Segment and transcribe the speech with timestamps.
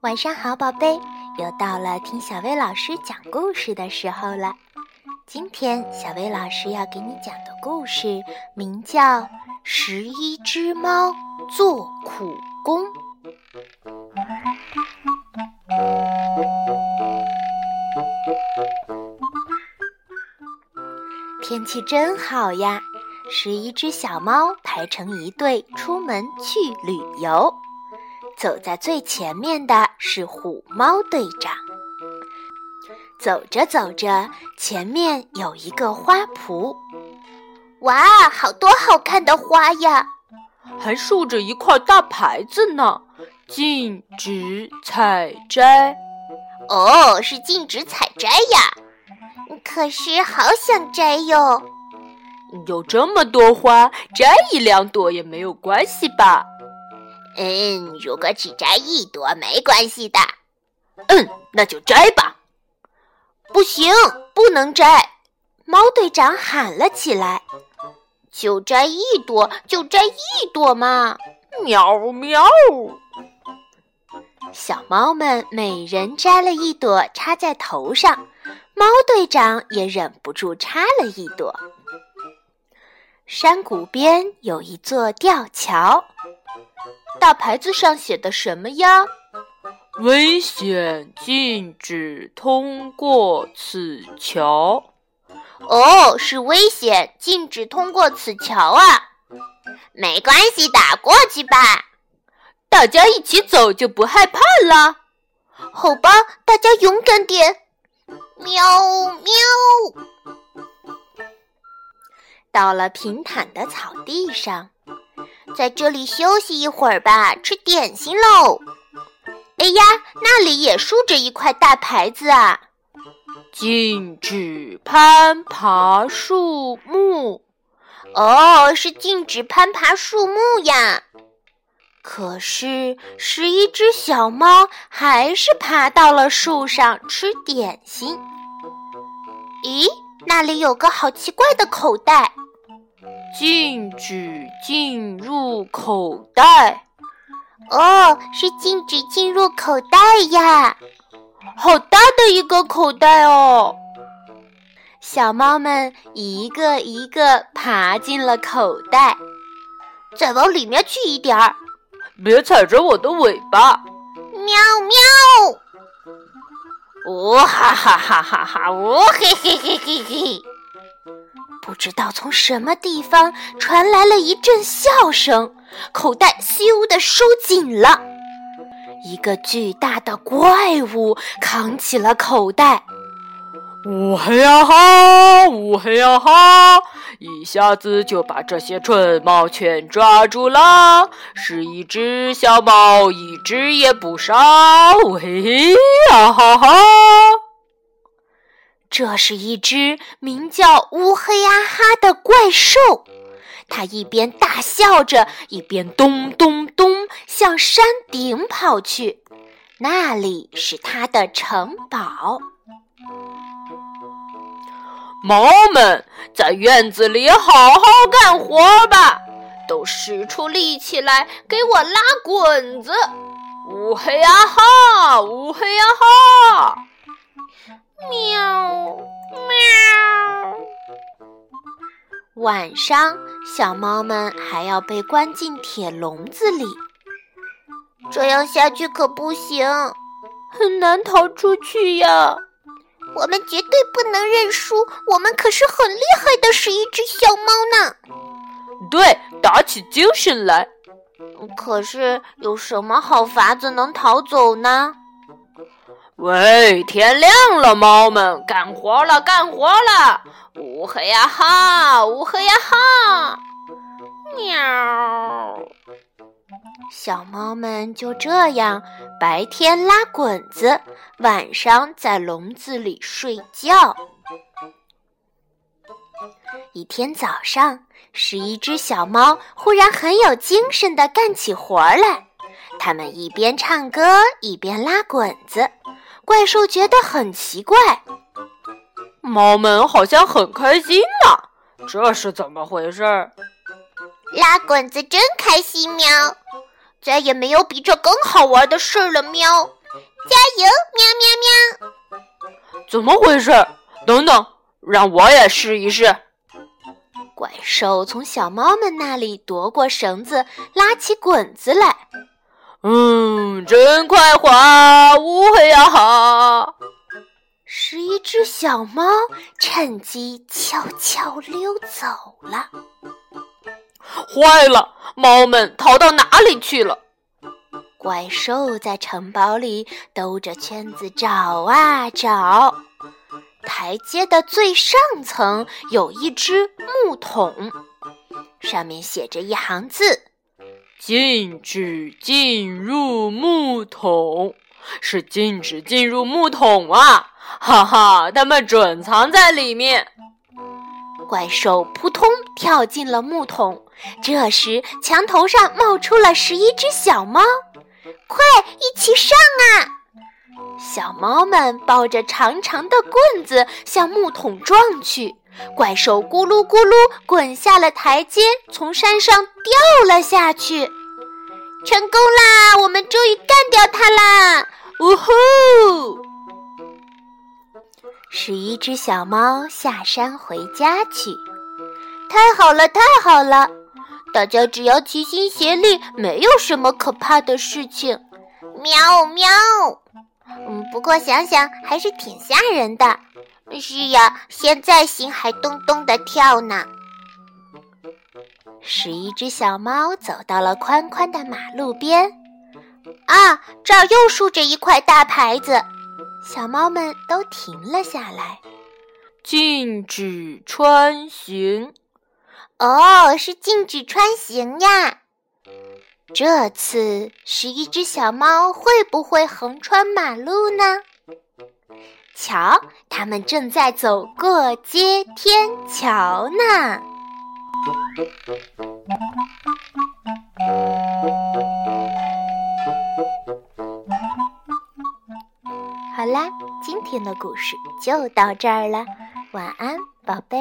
[0.00, 0.98] 晚上好，宝贝，
[1.38, 4.56] 又到了听小薇老师讲故事的时候了。
[5.26, 9.00] 今天小薇老师要给你讲的故事名叫
[9.62, 11.14] 《十一只猫
[11.56, 12.82] 做苦工》。
[21.46, 22.80] 天气真好呀！
[23.30, 27.54] 十一只小猫排成一队出门去旅游。
[28.38, 31.54] 走在最前面的是虎猫队长。
[33.18, 36.74] 走着走着，前面有一个花圃，
[37.80, 40.06] 哇，好多好看的花呀！
[40.80, 43.02] 还竖着一块大牌子呢，
[43.48, 45.94] 禁止采摘。
[46.70, 48.83] 哦，是禁止采摘呀！
[49.64, 51.62] 可是好想摘哟。
[52.68, 56.44] 有这么多花，摘一两朵也没有关系吧？
[57.36, 60.20] 嗯，如果只摘一朵没关系的。
[61.08, 62.36] 嗯，那就摘吧。
[63.52, 63.92] 不行，
[64.32, 65.10] 不能摘！
[65.64, 67.42] 猫队长喊了起来
[68.30, 71.16] ：“就摘一朵，就摘一朵嘛！”
[71.64, 72.44] 喵喵。
[74.52, 78.28] 小猫们每人摘了一朵，插在头上。
[78.74, 81.58] 猫队长也忍不住插了一朵。
[83.26, 86.04] 山谷边有一座吊桥。
[87.20, 89.06] 大牌子上写的什么呀？
[90.00, 94.92] 危险，禁止通过此桥。
[95.60, 99.12] 哦，是危险，禁止通过此桥啊！
[99.92, 101.56] 没关系的，过去吧。
[102.68, 104.96] 大家一起走就不害怕了。
[105.72, 106.10] 好吧，
[106.44, 107.63] 大家勇敢点。
[108.36, 109.32] 喵喵。
[112.52, 114.70] 到了平坦的草地上。
[115.56, 118.60] 在这里休息一会儿吧，吃点心喽。
[119.58, 119.82] 哎呀，
[120.20, 122.60] 那里也竖着一块大牌子啊，
[123.52, 127.44] 禁止攀爬树木。
[128.14, 130.34] 哦，是禁止攀爬树木
[130.64, 131.04] 呀。
[132.04, 138.14] 可是十一只小猫还是爬到了树上吃点心。
[139.64, 139.86] 咦，
[140.26, 142.30] 那里有个好奇怪的口袋。
[143.36, 146.86] 禁止进入口袋。
[147.70, 149.98] 哦，是禁止进入口袋
[150.30, 150.76] 呀！
[151.56, 153.74] 好大的一个口袋哦！
[155.00, 159.16] 小猫们一个一个爬进了口袋，
[160.14, 161.56] 再往里面去一点儿，
[162.22, 163.80] 别踩着我的尾巴！
[164.32, 164.46] 喵
[164.82, 165.58] 喵！
[167.08, 168.70] 呜哈哈哈哈哈！
[168.70, 170.42] 呜嘿嘿嘿嘿嘿！
[171.60, 175.54] 不知道从什么地方传来了一阵笑声，
[175.92, 178.00] 口袋咻的收紧了。
[179.04, 182.84] 一个巨大的怪物扛起了口袋，
[183.86, 186.80] 呜嘿呀哈，呜嘿呀哈，
[187.24, 191.10] 一下子就把这些蠢猫全抓住了。
[191.34, 194.34] 是一只小猫，一只也不少。
[195.18, 195.72] 嘿嘿
[196.10, 196.76] 呀哈哈。
[198.90, 202.78] 这是一只名叫乌黑呀哈的怪兽，
[203.68, 209.24] 它一边大笑着，一边咚咚咚向山顶跑去，
[209.78, 212.38] 那里是它的城堡。
[215.26, 216.04] 猫们
[216.34, 217.80] 在院子里好好
[218.12, 218.58] 干活
[218.88, 219.18] 吧，
[219.66, 222.92] 都使出力气来给我拉滚子！
[223.70, 226.76] 乌黑呀哈，乌黑呀哈。
[228.10, 228.98] 喵
[229.48, 229.56] 喵！
[232.34, 233.16] 晚上，
[233.56, 236.66] 小猫们还要被关进铁笼子里，
[238.10, 239.66] 这样下去可不行，
[240.52, 242.36] 很难逃出去呀！
[243.16, 247.94] 我们绝对不能认输，我们可是很厉害的十一只小猫呢。
[248.90, 250.68] 对，打起精神来。
[251.56, 254.94] 可是有什么好法子能逃走呢？
[256.16, 260.22] 喂，天亮了，猫们干活了，干活了！
[260.56, 263.38] 乌黑呀哈，乌黑呀哈，
[264.36, 265.58] 喵！
[266.90, 268.82] 小猫们就这样
[269.20, 270.80] 白天拉滚子，
[271.18, 273.96] 晚上在笼子里睡觉。
[276.72, 282.26] 一天早上，十一只小猫忽然很有精神地干起活来，
[282.78, 284.02] 它们一边唱歌，
[284.40, 285.70] 一边拉滚子。
[286.24, 287.76] 怪兽觉得很奇怪，
[289.20, 293.02] 猫们好像很开心呢，这是怎么回事？
[294.32, 296.06] 拉滚子真开心，喵！
[297.04, 299.40] 再也没有比这更好玩的事了，喵！
[300.28, 300.64] 加油，
[300.96, 302.18] 喵喵喵！
[302.88, 303.52] 怎么回事？
[304.06, 304.46] 等等，
[304.80, 306.16] 让我也试一试。
[307.34, 311.94] 怪兽从小猫们那里夺过绳子，拉起滚子来。
[312.82, 314.48] 嗯，真快活，
[315.18, 316.74] 乌黑呀哈！
[317.64, 319.02] 十一只小猫
[319.58, 322.06] 趁机悄悄溜走
[322.42, 322.68] 了。
[324.06, 326.98] 坏了，猫们逃到哪里去了？
[327.98, 331.28] 怪兽在城堡里兜着圈子找
[331.62, 332.76] 啊找。
[333.62, 336.70] 台阶的最上层有一只
[337.06, 337.72] 木桶，
[338.60, 340.22] 上面写着一行字
[341.00, 344.54] ：“禁止进入木桶。”
[345.00, 347.32] 是禁止进入木桶啊！
[347.58, 350.06] 哈哈，他们准藏在里面。
[351.24, 353.84] 怪兽扑通跳进了木桶。
[354.22, 357.40] 这时，墙头上冒出了十一只小猫，
[358.26, 358.44] 快
[358.78, 359.88] 一起上啊！
[360.78, 365.34] 小猫们抱着长长的棍子向木桶撞去，
[365.76, 366.94] 怪兽咕噜咕噜
[367.26, 370.90] 滚下了台阶，从山上掉了下去。
[371.86, 372.78] 成功啦！
[372.82, 374.68] 我们终于干掉它啦！
[375.00, 376.23] 呜呼！
[378.36, 381.30] 十一只小猫下山回家去。
[382.28, 383.70] 太好了，太好了！
[384.32, 388.18] 大家只要齐心协力，没有什么可怕的事情。
[388.82, 389.48] 喵喵。
[390.68, 393.16] 嗯，不过想想还是挺吓人的。
[393.80, 396.84] 是呀，现在心还咚咚的跳呢。
[398.80, 402.32] 十一只小猫走到了宽宽的马路边，
[403.26, 405.80] 啊，这儿又竖着一块大牌子，
[406.44, 408.60] 小猫们都停了下来。
[409.42, 411.94] 禁止穿行。
[412.78, 415.20] 哦，是禁止穿行呀。
[416.34, 421.02] 这次十一只小猫会不会横穿马路呢？
[422.34, 427.00] 瞧，它们正在走过街天桥呢。
[437.14, 439.04] 今天的故事就到这儿了，
[439.52, 439.96] 晚安，
[440.26, 440.58] 宝贝。